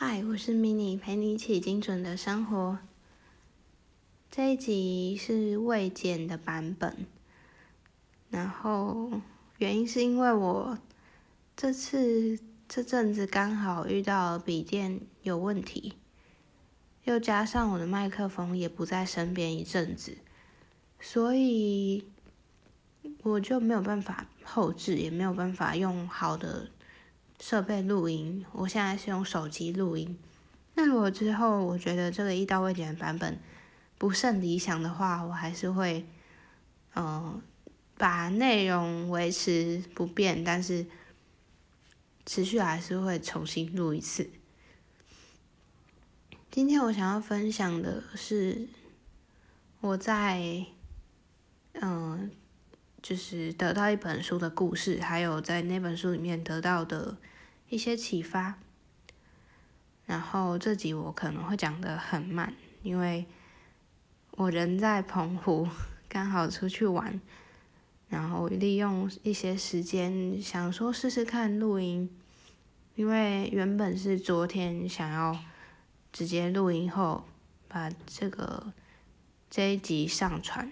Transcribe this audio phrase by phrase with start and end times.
[0.00, 2.78] 嗨，我是 mini，陪你一起精准的生活。
[4.30, 6.98] 这一集是未剪的版本，
[8.30, 9.10] 然后
[9.56, 10.78] 原因是因为我
[11.56, 12.38] 这次
[12.68, 15.94] 这阵子刚好遇到笔电有问题，
[17.02, 20.18] 又加上我的麦克风也不在身边一阵子，
[21.00, 22.04] 所以
[23.24, 26.70] 我就没有办法后置，也没有办法用好的。
[27.40, 30.18] 设备录音，我现在是用手机录音。
[30.74, 33.38] 那如果之后我觉得这个一刀未剪的版本
[33.96, 36.04] 不甚理想的话，我还是会，
[36.94, 37.40] 嗯，
[37.96, 40.86] 把内容维持不变，但是
[42.26, 44.30] 持续还是会重新录一次。
[46.50, 48.68] 今天我想要分享的是
[49.80, 50.66] 我在，
[51.74, 52.30] 嗯。
[53.00, 57.16] 就是得到一本书的故事，还有在那本书里面得到的
[57.68, 58.58] 一些启发。
[60.06, 63.26] 然后这集我可能会讲的很慢，因为
[64.32, 65.68] 我人在澎湖，
[66.08, 67.20] 刚好出去玩，
[68.08, 72.10] 然后利用一些时间想说试试看录音，
[72.94, 75.38] 因为原本是昨天想要
[76.10, 77.24] 直接录音后
[77.68, 78.72] 把这个
[79.50, 80.70] 这一集上传。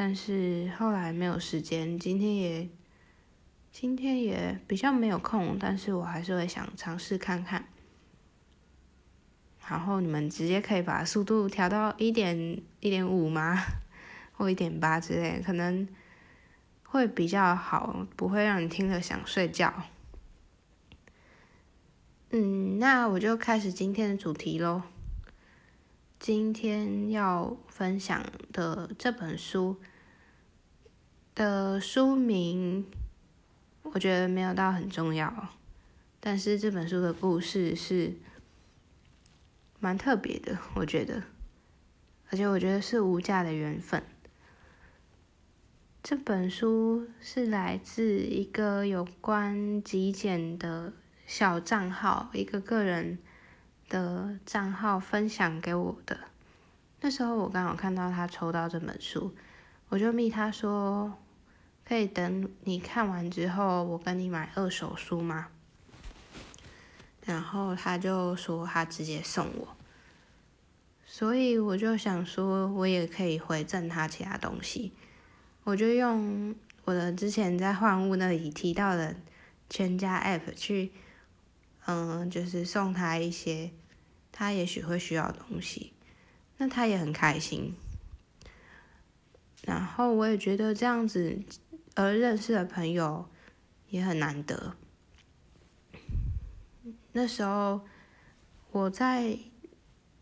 [0.00, 2.68] 但是后来没有时间，今天也
[3.72, 7.66] 今天也比较没有空，但是我还是会想尝试看看。
[9.66, 13.60] 然后你们直接可以把速度调到一点一点五吗？
[14.34, 15.88] 或一点八之类，可能
[16.84, 19.74] 会比较好，不会让你听了想睡觉。
[22.30, 24.82] 嗯，那我就开始今天的主题喽。
[26.20, 29.80] 今天要分享的这本书
[31.38, 32.84] 的书名，
[33.82, 35.50] 我觉得没有到很重要，
[36.18, 38.16] 但是这本书的故事是
[39.78, 41.22] 蛮特别的，我觉得，
[42.30, 44.02] 而且我觉得是无价的缘分。
[46.02, 50.92] 这本书是来自一个有关极简的
[51.24, 53.18] 小账号，一个个人。
[53.88, 56.18] 的账号分享给我的，
[57.00, 59.34] 那时候我刚好看到他抽到这本书，
[59.88, 61.16] 我就密他说，
[61.88, 65.48] 可以等你看完之后，我跟你买二手书吗？
[67.24, 69.76] 然后他就说他直接送我，
[71.06, 74.92] 所以我就想说，我也可以回赠他其他东西，
[75.64, 76.54] 我就用
[76.84, 79.16] 我的之前在换物那里提到的
[79.70, 80.92] 全家 App 去。
[81.90, 83.70] 嗯，就是送他一些
[84.30, 85.94] 他也许会需要的东西，
[86.58, 87.74] 那他也很开心。
[89.62, 91.38] 然后我也觉得这样子
[91.98, 93.28] 而认识的朋友
[93.88, 94.76] 也很难得。
[97.10, 97.80] 那时候
[98.70, 99.36] 我在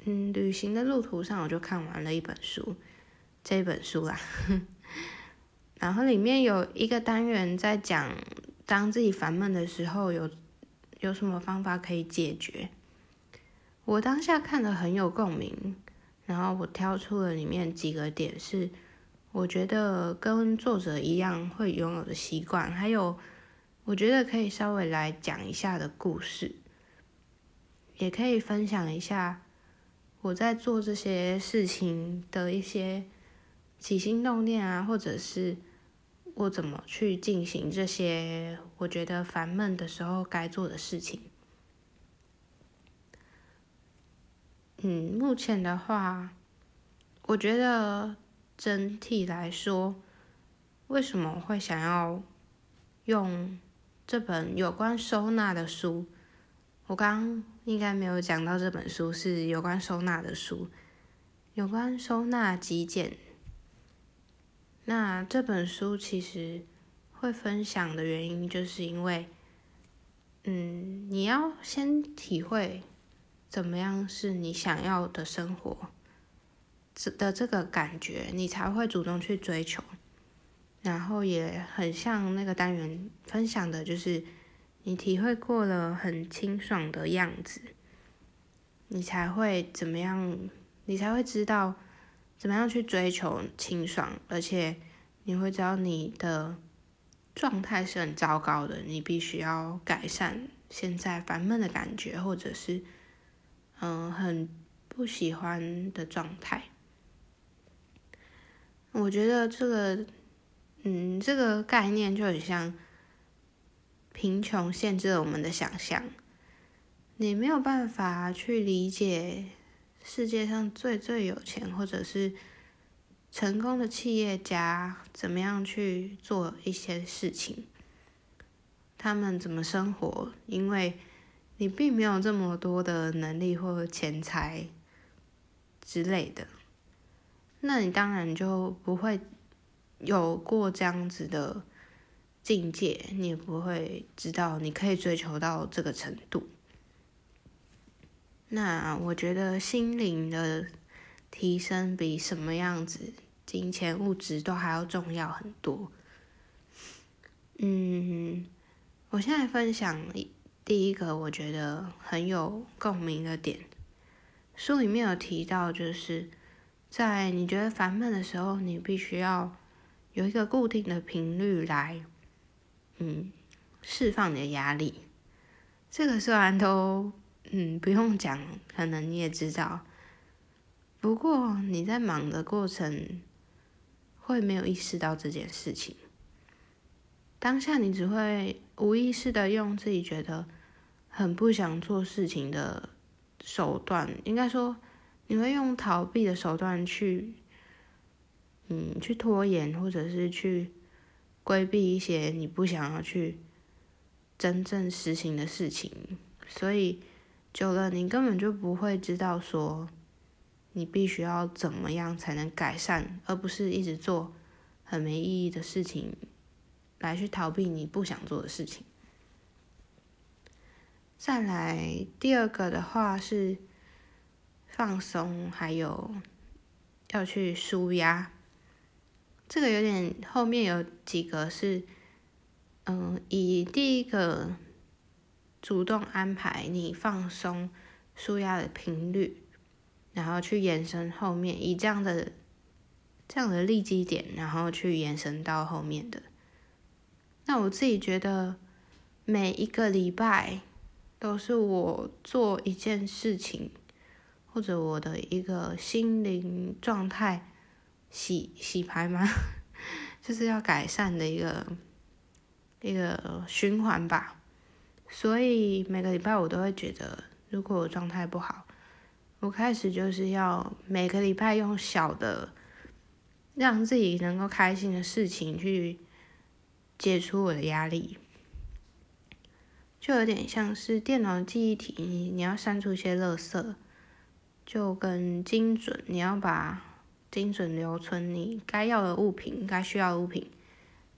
[0.06, 2.76] 嗯旅行的路途上，我就看完了一本书，
[3.44, 4.18] 这本书啦。
[5.78, 8.10] 然后里面有一个单元在讲，
[8.64, 10.30] 当自己烦闷的时候有。
[11.00, 12.70] 有什么方法可以解决？
[13.84, 15.76] 我当下看的很有共鸣，
[16.24, 18.70] 然后我挑出了里面几个点是
[19.36, 23.18] 我觉得跟作者一样会拥有的习惯，还有
[23.84, 26.56] 我觉得可以稍微来讲一下的故事，
[27.98, 29.42] 也可以分享一下
[30.22, 33.04] 我在做这些事情的一些
[33.78, 35.58] 起心动念啊，或者是。
[36.34, 41.20] 我怎么去进行这些我觉得烦闷的时候该做的事情？
[44.82, 46.34] 嗯，目前的话，
[47.22, 48.16] 我觉得
[48.56, 49.94] 整体来说，
[50.86, 52.22] 为什么会想要
[53.04, 53.58] 用
[54.06, 56.06] 这本有关收纳的书？
[56.86, 60.70] 我刚应该没有讲到这本书是有关收纳的书，
[61.54, 63.16] 有关收纳极简。
[64.84, 66.64] 那这本书其实
[67.10, 69.28] 会分享的原因，就是因为，
[70.44, 72.84] 嗯，你要先体会
[73.48, 75.90] 怎么样是你想要的生活，
[76.96, 79.84] 这的这个感觉，你才会主动去追求。
[80.82, 84.24] 然后也很像那个单元分享的，就是
[84.82, 87.60] 你体会过了很清爽的样子，
[88.88, 90.48] 你才会怎么样，
[90.86, 91.76] 你才会知道。
[92.38, 94.12] 怎么样去追求清爽？
[94.28, 94.76] 而且
[95.24, 96.54] 你会知道你的
[97.34, 102.84] 状态是很糟糕的，你必须要改善现在烦闷的感觉，或者是
[103.80, 104.46] 嗯很
[104.86, 106.64] 不喜欢的状态。
[108.98, 110.06] 我觉得这个
[110.82, 112.72] 嗯这个概念就很像
[114.12, 116.02] 贫穷限制了我们的想象。
[117.18, 119.44] 你没有办法去理解
[120.02, 122.32] 世界上最最有钱或者是
[123.30, 127.66] 成功的企业家怎么样去做一些事情，
[128.96, 130.98] 他们怎么生活，因为
[131.58, 134.66] 你并没有这么多的能力或钱财
[135.84, 136.46] 之类的，
[137.66, 139.20] 那你当然就不会
[139.98, 141.62] 有过这样子的。
[142.46, 146.48] 境界，你也不会知道你可以追求到这个程度。
[148.50, 150.64] 那我觉得心灵的
[151.28, 153.12] 提升比什么样子
[153.44, 155.90] 金钱物质都还要重要很多。
[157.58, 158.46] 嗯，
[159.10, 160.00] 我现在分享
[160.64, 163.58] 第一个我觉得很有共鸣的点，
[164.54, 166.30] 书里面有提到，就是
[166.88, 169.54] 在你觉得烦闷的时候，你必须要
[170.14, 172.02] 有一个固定的频率来。
[172.98, 173.30] 嗯，
[173.82, 175.02] 释放你的压力，
[175.90, 177.12] 这个虽然都
[177.50, 178.40] 嗯不用讲，
[178.74, 179.84] 可能你也知道。
[180.98, 183.20] 不过你在忙的过程
[184.18, 185.94] 会没有意识到这件事情，
[187.38, 190.46] 当下你只会无意识的用自己觉得
[191.10, 192.88] 很不想做事情的
[193.44, 194.74] 手段，应该说
[195.26, 197.34] 你会用逃避的手段去
[198.68, 200.72] 嗯去拖延，或者是去。
[201.46, 203.38] 规避一些你不想要去
[204.36, 205.92] 真正实行的事情，
[206.48, 207.00] 所以
[207.52, 209.88] 久了你根本就不会知道说
[210.72, 214.34] 你必须要怎么样才能改善，而不是一直做
[214.82, 216.16] 很没意义的事情
[216.98, 218.84] 来去逃避你不想做的事情。
[221.16, 223.56] 再来第二个的话是
[224.76, 226.14] 放松，还有
[227.12, 228.30] 要去舒压。
[229.48, 231.82] 这个有点后面有几个是，
[232.84, 234.54] 嗯，以第一个
[235.62, 237.70] 主动安排你放松、
[238.14, 239.44] 舒压的频率，
[240.12, 242.32] 然后去延伸后面以这样的
[243.26, 246.22] 这样的立基点，然后去延伸到后面的。
[247.46, 248.56] 那我自己觉得
[249.24, 250.60] 每一个礼拜
[251.18, 253.70] 都是我做一件事情，
[254.56, 257.52] 或者我的一个心灵状态。
[258.08, 259.28] 洗洗牌吗？
[260.22, 261.66] 就是要改善的一个
[262.80, 264.40] 一个循环吧。
[265.10, 268.64] 所以每个礼拜我都会觉得，如果我状态不好，
[269.40, 272.50] 我开始就是要每个礼拜用小的
[273.54, 275.98] 让自己能够开心的事情去
[276.96, 278.16] 解除我的压力，
[280.00, 283.74] 就有点像是电脑记忆体，你要删除一些垃圾，
[284.66, 286.82] 就跟精准，你要把。
[287.28, 290.50] 精准留存你该要的物品、该需要的物品，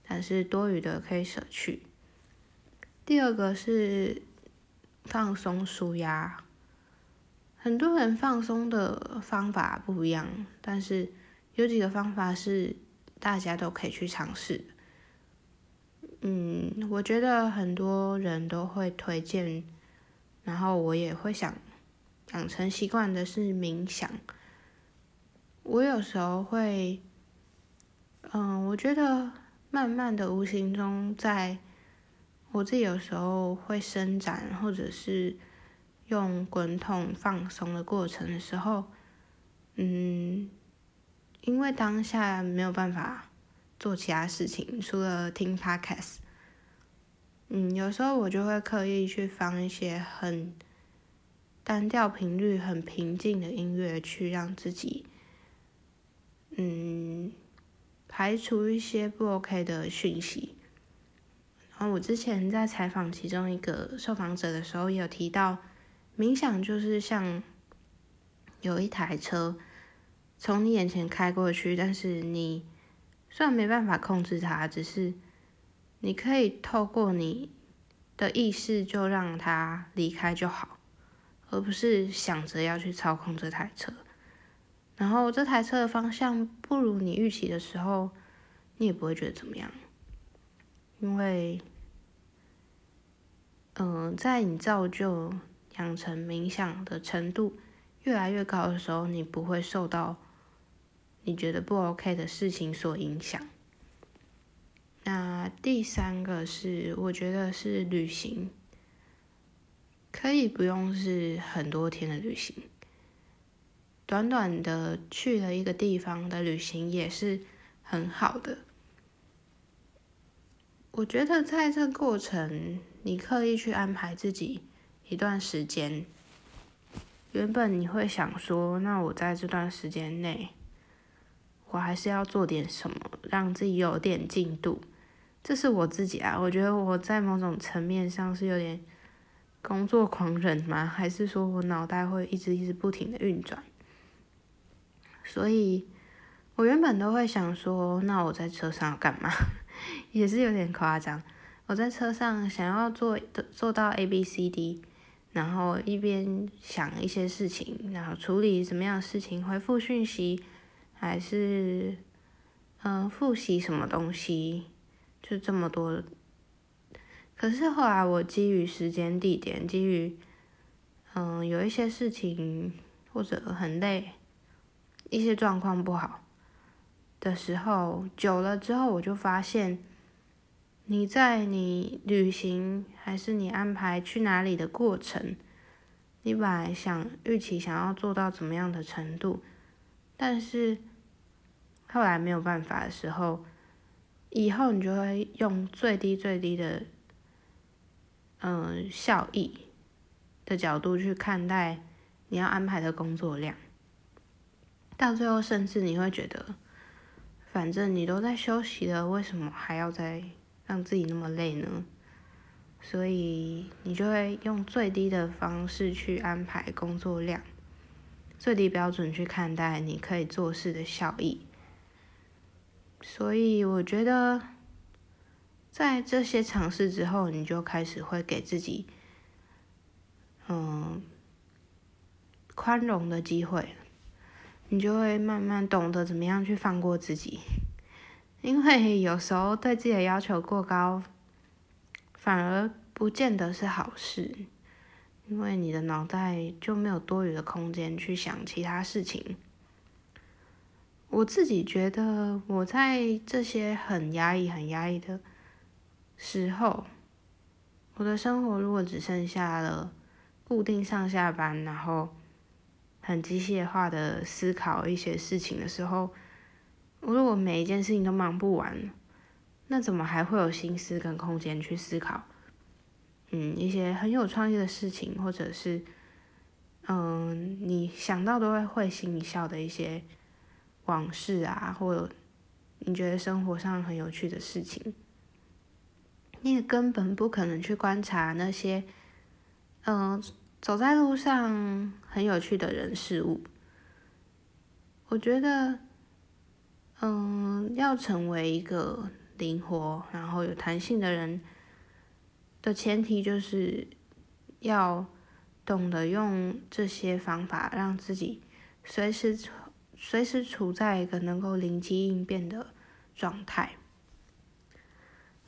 [0.05, 1.83] 但是多余的可以舍去。
[3.05, 4.21] 第二个是
[5.05, 6.43] 放松舒压，
[7.55, 10.27] 很多人放松的方法不一样，
[10.59, 11.09] 但是
[11.55, 12.75] 有几个方法是
[13.17, 14.65] 大家都可以去尝试。
[16.19, 19.63] 嗯，我觉得很多人都会推荐，
[20.43, 21.55] 然后我也会想
[22.33, 24.09] 养成习惯的是冥想。
[25.63, 27.01] 我有时候会，
[28.31, 29.31] 嗯，我觉得
[29.71, 31.57] 慢慢的、无形中，在
[32.51, 35.37] 我自己有时候会伸展，或者是
[36.07, 38.85] 用滚筒放松的过程的时候，
[39.75, 40.49] 嗯，
[41.41, 43.29] 因为当下没有办法
[43.79, 46.17] 做其他事情，除了听 podcast，
[47.49, 50.53] 嗯，有时候我就会刻意去放一些很
[51.69, 55.05] 单调频率、很平静的音乐，去让自己。
[56.57, 57.31] 嗯，
[58.07, 60.55] 排除一些不 OK 的讯息。
[61.69, 65.59] 然后我之前在采访其中一个受访者的时候，也有提到，
[66.17, 67.43] 冥想就是像
[68.61, 69.55] 有一台车
[70.39, 72.65] 从你眼前开过去，但是你
[73.29, 75.13] 虽然没办法控制它，只是
[75.99, 77.51] 你可以透过你
[78.17, 80.78] 的意识就让它离开就好，
[81.49, 83.93] 而不是想着要去操控这台车。
[84.95, 88.11] 然后这台车的方向不如你预期的时候，
[88.77, 89.71] 你也不会觉得怎么样，
[90.99, 91.61] 因为，
[93.75, 95.33] 嗯，在你造就
[95.77, 97.57] 养成冥想的程度
[98.03, 100.17] 越来越高的时候，你不会受到
[101.23, 103.41] 你觉得不 OK 的事情所影响。
[105.05, 108.49] 那第三个是，我觉得是旅行，
[110.11, 112.55] 可以不用是很多天的旅行。
[114.05, 117.41] 短短的去了一个地方的旅行也是
[117.83, 118.57] 很好的。
[120.91, 124.63] 我觉得在这过程，你刻意去安排自己
[125.07, 126.05] 一段时间，
[127.31, 130.49] 原本你会想说，那我在这段时间内，
[131.69, 132.97] 我还是要做点什么，
[133.29, 134.81] 让自己有点进度。
[135.43, 138.79] 这是我自己啊，我觉得我在某种层面上是有点
[139.61, 140.85] 工作狂人吗？
[140.85, 143.61] 还是说我脑袋会一直一直不停的运转？
[145.23, 145.85] 所以，
[146.55, 149.29] 我原本都会想说，那我在车上要干嘛？
[150.11, 151.21] 也是有点夸张。
[151.67, 153.19] 我在车上想要做
[153.51, 154.81] 做到 A B C D，
[155.33, 160.41] 然后一边想一些事情，然后处理什么样的事情，回复讯息，
[160.95, 161.95] 还是
[162.81, 164.65] 嗯复习什么东西，
[165.21, 166.01] 就这么多。
[167.39, 170.17] 可是后来我基于时间地点，基于
[171.13, 172.73] 嗯有一些事情
[173.13, 174.09] 或者很累。
[175.09, 176.19] 一些状况不好
[177.21, 179.79] 的时候，久了之后，我就发现，
[180.87, 185.37] 你在你旅行还是你安排去哪里的过程，
[186.23, 189.41] 你本来想预期想要做到怎么样的程度，
[190.17, 190.77] 但是
[191.87, 193.45] 后来没有办法的时候，
[194.29, 196.83] 以后你就会用最低最低的，
[198.41, 199.67] 嗯，效益
[200.45, 201.79] 的角度去看待
[202.29, 203.55] 你要安排的工作量。
[204.95, 206.55] 到最后，甚至你会觉得，
[207.51, 210.23] 反正你都在休息了，为什么还要再
[210.65, 211.85] 让自己那么累呢？
[212.81, 217.41] 所以你就会用最低的方式去安排工作量，
[218.37, 221.41] 最低标准去看待你可以做事的效益。
[223.01, 224.41] 所以我觉得，
[225.79, 228.85] 在这些尝试之后，你就开始会给自己，
[230.49, 231.01] 嗯，
[232.53, 233.69] 宽容的机会。
[234.67, 237.39] 你就会慢慢懂得怎么样去放过自己，
[238.43, 241.01] 因为有时候对自己的要求过高，
[242.13, 244.35] 反而不见得是好事，
[245.29, 249.37] 因为你的脑袋就没有多余的空间去想其他事情。
[251.07, 255.21] 我自己觉得，我在这些很压抑、很压抑的
[256.19, 256.85] 时候，
[257.95, 259.91] 我的生活如果只剩下了
[260.43, 262.09] 固定上下班，然后。
[263.01, 266.11] 很机械化的思考一些事情的时候，
[266.99, 268.91] 我如果每一件事情都忙不完，
[269.67, 272.21] 那怎么还会有心思跟空间去思考？
[273.31, 275.81] 嗯，一些很有创意的事情，或者是
[276.87, 280.03] 嗯，你想到都会会心一笑的一些
[280.85, 282.07] 往事啊，或
[282.79, 284.93] 你觉得生活上很有趣的事情，
[286.41, 288.83] 你也根本不可能去观察那些
[289.83, 290.21] 嗯。
[290.61, 293.41] 走在路上很有趣的人事物，
[295.07, 295.79] 我觉得，
[296.99, 301.39] 嗯，要成为一个灵活然后有弹性的人
[302.61, 303.87] 的前提，就是
[304.59, 305.05] 要
[305.65, 308.41] 懂得用这些方法，让自己
[308.83, 309.39] 随时
[309.95, 312.73] 随时处在一个能够灵机应变的
[313.15, 313.78] 状态。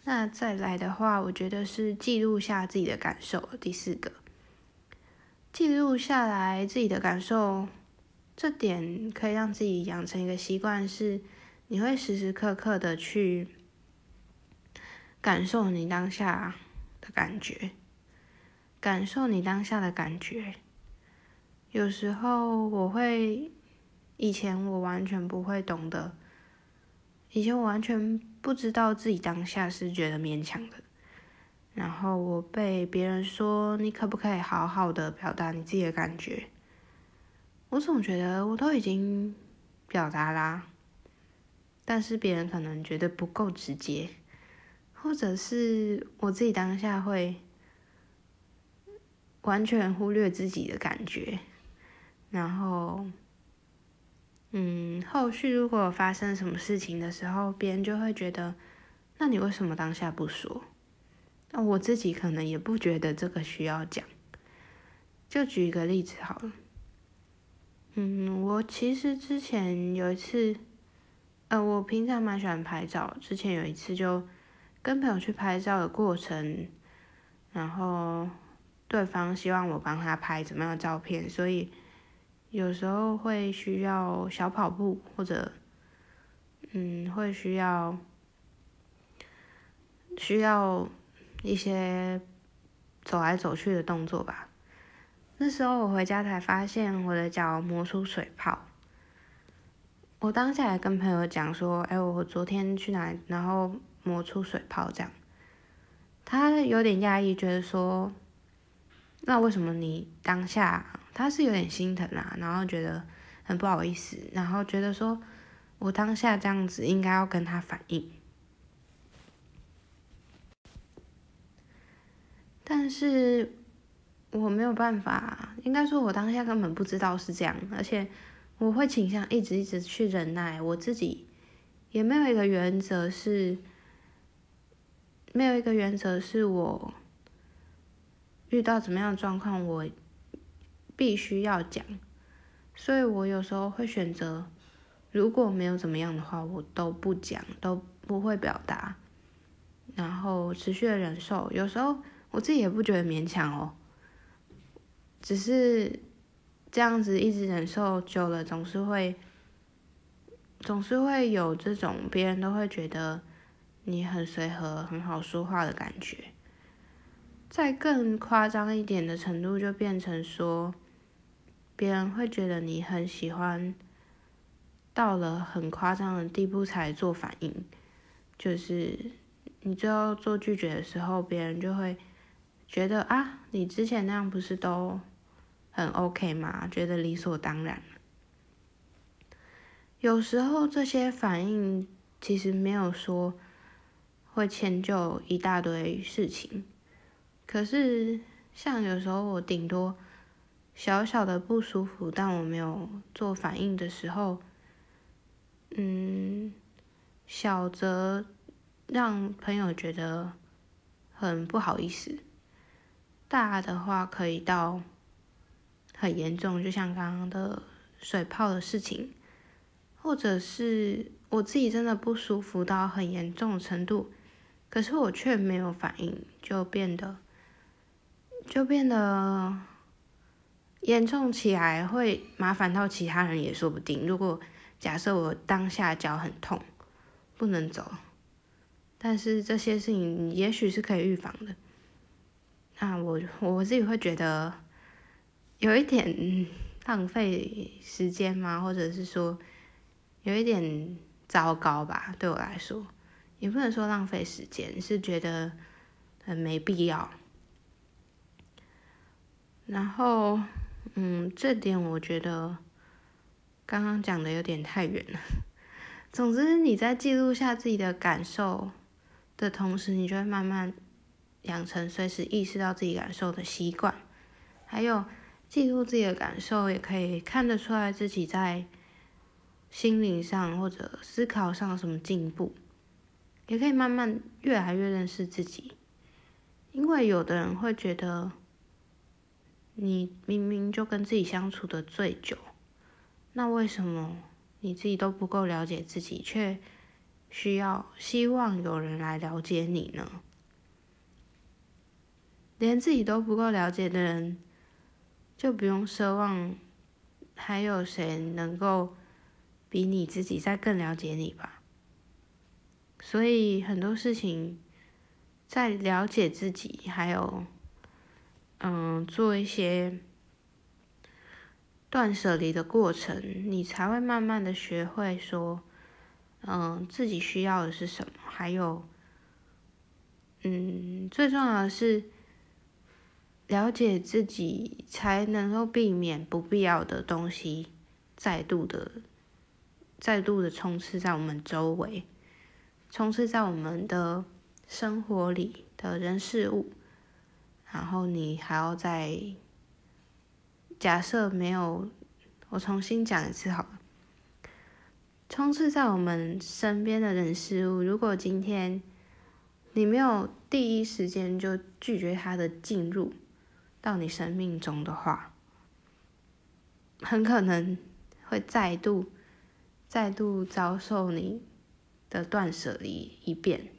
[0.03, 4.11] 那再来的话，我觉得是记录下自己的感受，第四个。
[5.53, 7.67] 记录下来自己的感受，
[8.35, 11.21] 这点可以让自己养成一个习惯，是
[11.67, 13.47] 你会时时刻刻的去
[15.21, 16.55] 感受你当下
[16.99, 17.71] 的感觉，
[18.79, 20.55] 感受你当下的感觉。
[21.69, 23.51] 有时候我会，
[24.17, 26.15] 以前我完全不会懂得，
[27.31, 30.77] 以前我完全不知道自己当下是觉得勉强的。
[31.73, 36.47] 然后我被别人说，你可不可以好好的表达你自己的感觉？
[37.69, 39.33] 我总觉得我都已经
[39.87, 40.67] 表达啦，
[41.85, 44.09] 但是别人可能觉得不够直接，
[44.93, 47.37] 或者是我自己当下会
[49.43, 51.39] 完全忽略自己的感觉，
[52.29, 53.05] 然后，
[54.51, 58.55] 嗯，后续如果发生什么事情的时候，别人就会觉得，
[59.17, 60.63] 那你为什么当下不说？
[61.51, 64.03] 那我自己可能也不觉得这个需要讲，
[65.29, 66.51] 就举一个例子好了。
[67.95, 70.55] 嗯，我其实之前有一次，
[71.49, 74.25] 呃，我平常蛮喜欢拍照，之前有一次就
[74.81, 76.67] 跟朋友去拍照的过程，
[77.51, 78.29] 然后
[78.87, 81.71] 对方希望我帮他拍怎么样的照片，所以
[82.51, 85.51] 有时候会需要小跑步，或者
[86.71, 87.97] 嗯，会需要
[90.17, 90.87] 需要。
[91.43, 92.21] 一些
[93.01, 94.47] 走来走去的动作吧。
[95.39, 98.59] 那时候我回家才发现我的脚磨出水泡。
[100.19, 105.11] 我当下也跟朋友讲说：“哎，我昨天去哪，然后磨出水泡这样。”
[106.23, 108.13] 他有点讶异，觉得说
[109.25, 113.03] ：“那为什么你当下他是有点心疼啊，然后觉得
[113.43, 115.21] 很不好意思，然后觉得说
[115.79, 118.11] 我当下这样子应该要跟他反映，
[122.63, 123.53] 但是
[124.31, 128.07] 我没有办法，应该说我当下根本不知道是这样，而且
[128.57, 131.27] 我会倾向一直一直去忍耐，我自己
[131.91, 133.57] 也没有一个原则是，
[135.33, 136.93] 没有一个原则是我。
[138.49, 139.87] 遇到怎么样的状况，我
[141.01, 141.83] 必须要讲，
[142.75, 144.45] 所以我有时候会选择，
[145.09, 148.95] 如果没有怎么样的话，我都不讲，都不会表达，
[149.95, 151.51] 然后持续的忍受。
[151.51, 151.97] 有时候
[152.29, 153.73] 我自己也不觉得勉强哦，
[155.23, 155.99] 只是
[156.69, 159.15] 这样子一直忍受久了，总是会，
[160.59, 163.23] 总是会有这种别人都会觉得
[163.85, 166.25] 你很随和、很好说话的感觉。
[167.49, 170.73] 再更夸张一点的程度，就变成说，
[171.81, 173.73] 别人会觉得你很喜欢，
[174.93, 177.65] 到了很夸张的地步才做反应，
[178.37, 179.09] 就是
[179.61, 181.97] 你最后做拒绝的时候，别人就会
[182.67, 184.99] 觉得啊，你之前那样不是都
[185.71, 186.67] 很 OK 吗？
[186.67, 187.81] 觉得理所当然。
[190.01, 191.87] 有时候这些反应
[192.21, 193.33] 其实没有说
[194.31, 196.63] 会迁就一大堆事情。
[197.47, 198.19] 可是，
[198.53, 199.97] 像有时候我顶多
[200.73, 204.41] 小小的不舒服，但我没有做反应的时候，
[205.75, 206.53] 嗯，
[207.27, 208.25] 小则
[208.87, 210.33] 让朋友觉得
[211.13, 212.17] 很不好意思，
[213.27, 214.81] 大的话可以到
[215.95, 217.61] 很严重，就像刚刚的
[218.01, 219.13] 水泡的事情，
[220.01, 224.11] 或者是我自己真的不舒服到很严重的程度，
[224.69, 227.17] 可是我却没有反应，就变得。
[228.47, 229.55] 就变得
[230.81, 234.05] 严重起来，会麻烦到其他人也说不定。
[234.05, 234.39] 如果
[234.79, 236.61] 假设我当下脚很痛，
[237.37, 237.91] 不能走，
[238.97, 241.55] 但是这些事情也许是可以预防的，
[242.79, 244.53] 那我我自己会觉得
[245.59, 246.47] 有一点
[246.85, 248.59] 浪费时间吗？
[248.59, 249.37] 或者是说
[250.23, 252.15] 有一点糟糕吧？
[252.17, 252.87] 对我来说，
[253.37, 255.51] 也不能说浪费时间，是觉得
[256.25, 257.11] 很没必要。
[259.67, 260.39] 然后，
[260.95, 262.57] 嗯，这点我觉得
[263.65, 265.19] 刚刚讲的有点太远了。
[266.11, 268.71] 总之，你在记录下自己的感受
[269.37, 270.73] 的同时，你就会慢慢
[271.43, 273.95] 养成随时意识到自己感受的习惯。
[274.65, 275.05] 还有，
[275.47, 278.65] 记录自己的感受，也可以看得出来自己在
[279.69, 282.53] 心灵上或者思考上什么进步，
[283.47, 285.71] 也可以慢慢越来越认识自己。
[286.73, 288.33] 因为有的人会觉得。
[289.75, 292.37] 你明明就跟自己相处的最久，
[293.33, 294.17] 那为什么
[294.59, 296.59] 你自己都不够了解自己，却
[297.29, 300.21] 需要希望有人来了解你呢？
[302.59, 304.37] 连自己都不够了解的人，
[305.35, 306.55] 就不用奢望
[307.35, 308.95] 还有谁能够
[309.69, 311.61] 比你自己再更了解你吧。
[312.99, 314.59] 所以很多事情，
[315.47, 317.45] 在了解自己还有。
[318.63, 319.97] 嗯，做一些
[321.89, 325.63] 断舍离的过程，你才会慢慢的学会说，
[326.41, 328.87] 嗯，自己需要的是什么，还有，
[330.43, 332.03] 嗯，最重要的是
[333.47, 337.67] 了解自己，才能够避免不必要的东西
[338.15, 338.91] 再度的、
[339.99, 342.03] 再度的充斥在我们周围，
[342.91, 344.23] 充斥在我们的
[344.67, 346.71] 生活里的人事物。
[347.71, 349.17] 然后你还要再
[350.77, 351.89] 假设没有，
[352.49, 353.79] 我重新讲一次好了。
[355.29, 358.81] 充斥在我们身边的人事物，如果今天
[359.71, 363.13] 你没有第一时间就拒绝他的进入
[363.79, 365.33] 到你生命中的话，
[367.01, 367.77] 很可能
[368.25, 369.09] 会再度、
[369.87, 371.41] 再度遭受你
[372.09, 373.69] 的断舍离一遍。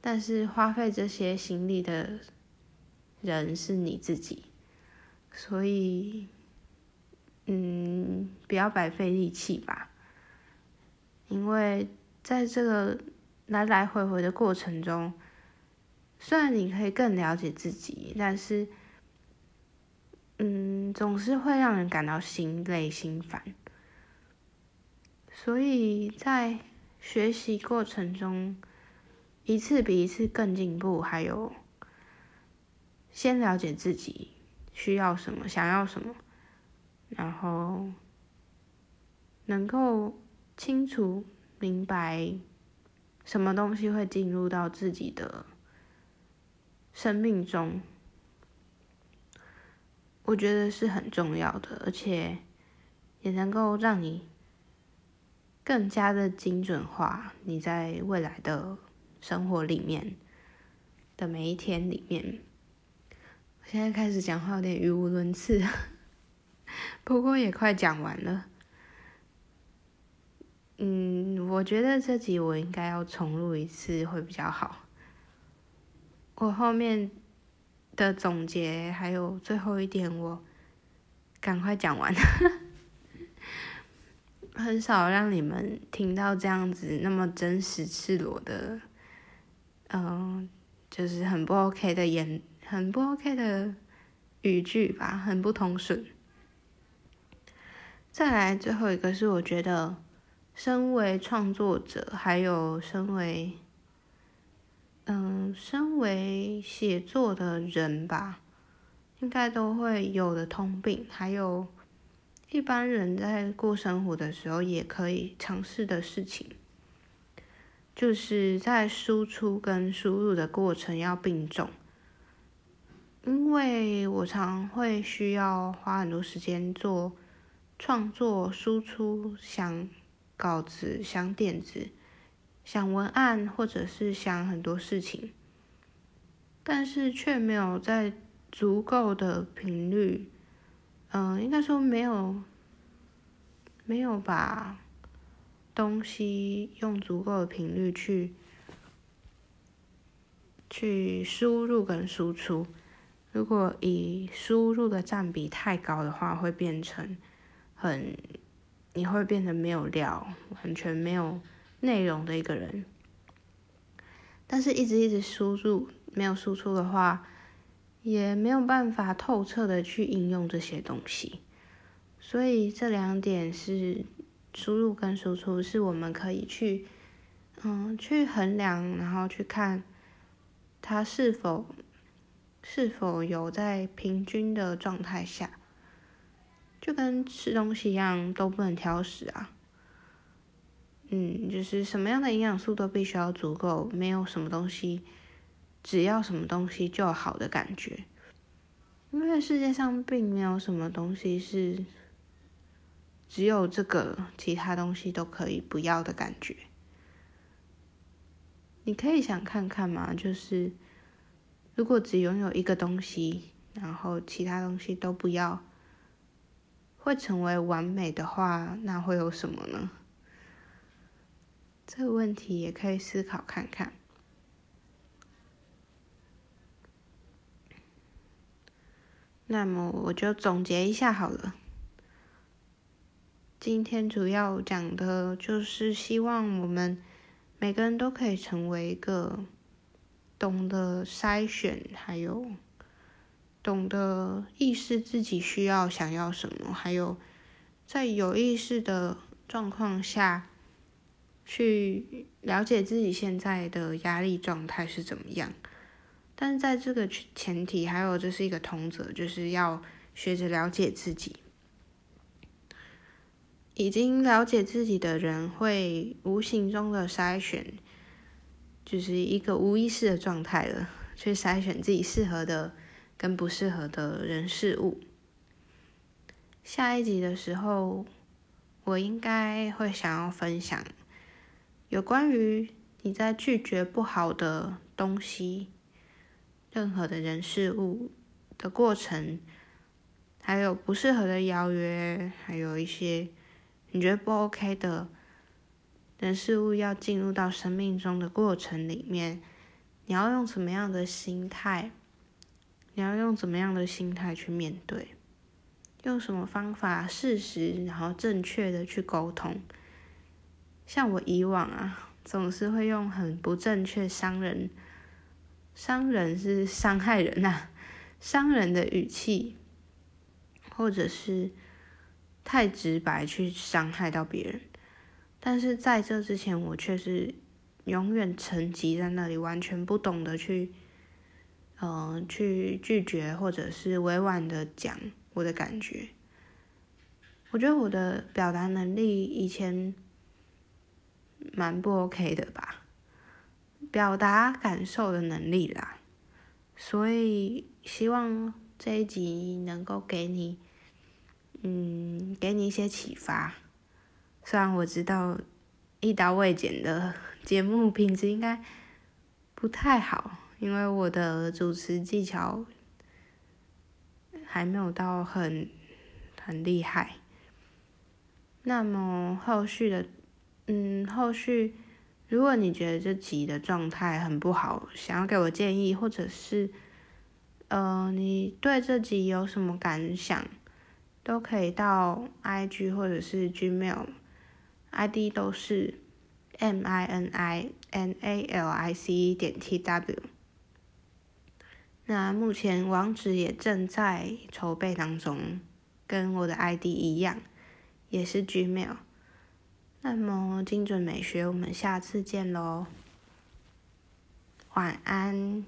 [0.00, 2.20] 但是花费这些心力的。
[3.22, 4.44] 人是你自己，
[5.32, 6.26] 所以，
[7.46, 9.90] 嗯，不要白费力气吧。
[11.28, 11.88] 因为
[12.22, 12.98] 在这个
[13.46, 15.12] 来来回回的过程中，
[16.18, 18.66] 虽然你可以更了解自己，但是，
[20.38, 23.42] 嗯，总是会让人感到心累心烦。
[25.32, 26.58] 所以在
[27.00, 28.56] 学习过程中，
[29.44, 31.52] 一次比一次更进步，还有。
[33.12, 34.32] 先了解自己，
[34.72, 36.14] 需要什么，想要什么，
[37.08, 37.88] 然后
[39.46, 40.20] 能够
[40.56, 41.24] 清楚
[41.58, 42.34] 明白
[43.24, 45.44] 什么东西会进入到自己的
[46.92, 47.80] 生命中，
[50.22, 52.38] 我觉得是很重要的，而且
[53.22, 54.28] 也能够让你
[55.64, 58.78] 更加的精准化你在未来的
[59.20, 60.16] 生活里面
[61.16, 62.42] 的每一天里面。
[63.70, 65.62] 现在开始讲话有点语无伦次，
[67.04, 68.46] 不过也快讲完了。
[70.78, 74.88] 嗯，我觉得这集我应该要重录一次会比较好。
[76.34, 77.12] 我后面
[77.94, 80.42] 的总结还有最后一点，我
[81.40, 82.12] 赶快讲完。
[84.52, 88.80] 很少让你们听到这样子那么真实赤裸的，
[89.90, 90.48] 嗯，
[90.90, 92.42] 就是很不 OK 的言。
[92.70, 93.74] 很不 OK 的
[94.42, 96.06] 语句吧，很不通顺。
[98.12, 99.96] 再来最后一个是，我觉得
[100.54, 103.54] 身为创作者，还有身为
[105.06, 108.38] 嗯，身为写作的人吧，
[109.18, 111.66] 应该都会有的通病，还有
[112.52, 116.48] 一般人在过生活的时候也可以尝试的事情，
[117.96, 121.68] 就是在输出跟输入的过程要并重。
[123.26, 127.12] 因为我常会需要花很多时间做
[127.78, 129.88] 创作、输出，想
[130.36, 131.90] 稿子、想点子、
[132.64, 135.32] 想文案，或者是想很多事情，
[136.62, 138.14] 但是却没有在
[138.50, 140.30] 足够的频率，
[141.10, 142.42] 嗯，应该说没有，
[143.84, 144.78] 没有把
[145.74, 148.34] 东西用足够的频率去
[150.70, 152.66] 去输入跟输出。
[153.32, 157.16] 如果以输入的占比太高的话，会变成
[157.76, 158.16] 很，
[158.94, 161.40] 你会变成没有料、完全没有
[161.78, 162.84] 内容的一个人。
[164.48, 167.24] 但是，一直一直输入没有输出的话，
[168.02, 171.38] 也没有办法透彻的去应用这些东西。
[172.18, 174.04] 所以，这两点是
[174.52, 176.84] 输入跟输出，是我们可以去，
[177.62, 179.84] 嗯，去衡量，然后去看
[180.82, 181.64] 它是否。
[182.62, 185.58] 是否有在平均的状态下，
[186.80, 189.50] 就跟吃东西一样，都不能挑食啊。
[191.08, 195.02] 嗯，就是什么样的营养素都必须要足够，没有什么东西，
[195.82, 198.04] 只要什么东西就好的感觉。
[199.10, 201.84] 因为世界上并没有什么东西是
[203.28, 206.56] 只有这个，其他东西都可以不要的感觉。
[208.84, 210.70] 你可以想看看嘛，就是。
[211.74, 215.62] 如果只拥有一个东西，然后其他东西都不要，
[216.98, 219.90] 会成为完美的话，那会有什么呢？
[221.86, 223.92] 这个问题也可以思考看看。
[229.46, 231.54] 那么我就总结一下好了。
[233.58, 237.02] 今天主要讲的就是希望我们
[237.58, 239.44] 每个人都可以成为一个。
[240.40, 242.46] 懂得筛选，还有
[243.62, 247.18] 懂得意识自己需要、想要什么，还有
[247.86, 250.48] 在有意识的状况下
[251.44, 255.52] 去了解自己现在的压力状态是怎么样。
[256.34, 259.82] 但是在这个前提，还有这是一个通则，就是要
[260.14, 261.36] 学着了解自己。
[263.74, 267.74] 已经了解自己的人，会无形中的筛选。
[268.90, 272.74] 就是一个无意识的状态了，去筛选自己适合的
[273.16, 274.98] 跟不适合的人事物。
[276.64, 278.04] 下一集的时候，
[278.82, 280.84] 我应该会想要分享
[281.88, 282.68] 有关于
[283.02, 285.68] 你在拒绝不好的东西、
[286.72, 288.10] 任何的人事物
[288.58, 289.38] 的过程，
[290.42, 293.28] 还有不适合的邀约，还有一些
[293.92, 295.08] 你觉得不 OK 的。
[296.20, 299.40] 人事物要进入到生命中的过程里面，
[300.04, 301.92] 你要用什么样的心态？
[302.92, 305.14] 你要用怎么样的心态去面对？
[306.02, 309.62] 用什么方法适时然后正确的去沟通？
[310.86, 314.68] 像我以往啊，总是会用很不正确、伤人、
[315.74, 317.68] 伤人是伤害人呐，
[318.20, 319.56] 伤人的语气，
[320.76, 321.50] 或者是
[322.44, 324.60] 太直白去伤害到别人。
[325.40, 327.34] 但是在这之前，我却是
[327.84, 330.70] 永远沉寂在那里，完全不懂得去，
[331.80, 335.00] 嗯，去拒绝或者是委婉的讲
[335.32, 336.10] 我的感觉。
[337.52, 339.94] 我觉得我的表达能力以前
[341.52, 342.84] 蛮不 OK 的吧，
[343.90, 345.96] 表达感受的能力啦。
[346.76, 350.58] 所以希望这一集能够给你，
[351.62, 353.54] 嗯，给你一些启发。
[354.50, 355.38] 虽然我知道
[356.00, 358.60] 一刀未剪的节目品质应该
[359.54, 360.38] 不太好。
[360.58, 362.66] 因为我的主持技巧
[364.44, 365.70] 还没有到很
[366.42, 367.12] 很厉害，
[368.64, 370.04] 那么后续的，
[370.66, 371.76] 嗯，后续
[372.28, 376.68] 如果你觉得这集的状态很不好，想要给我建议，或者是，
[377.68, 380.44] 呃，你对这集有什么感想，
[381.22, 384.06] 都可以到 IG 或者是 gmail
[384.90, 385.98] I D 都是
[386.58, 390.22] M I N I N A L I C 点 T W。
[392.06, 395.60] 那目前网址也正在筹备当中，
[396.06, 397.40] 跟我的 ID 一样，
[398.08, 398.96] 也是 Gmail。
[400.02, 402.86] 那么精准美学，我们下次见喽，
[404.74, 405.64] 晚安。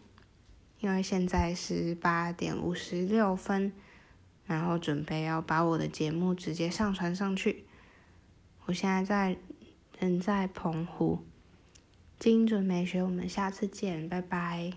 [0.80, 3.72] 因为现在是八点五十六分，
[4.46, 7.64] 然后准备要把我的节目直接上传上去。
[8.66, 9.36] 我现在在
[9.98, 11.18] 人在澎湖，
[12.18, 14.72] 精准美学，我们下次见，拜拜。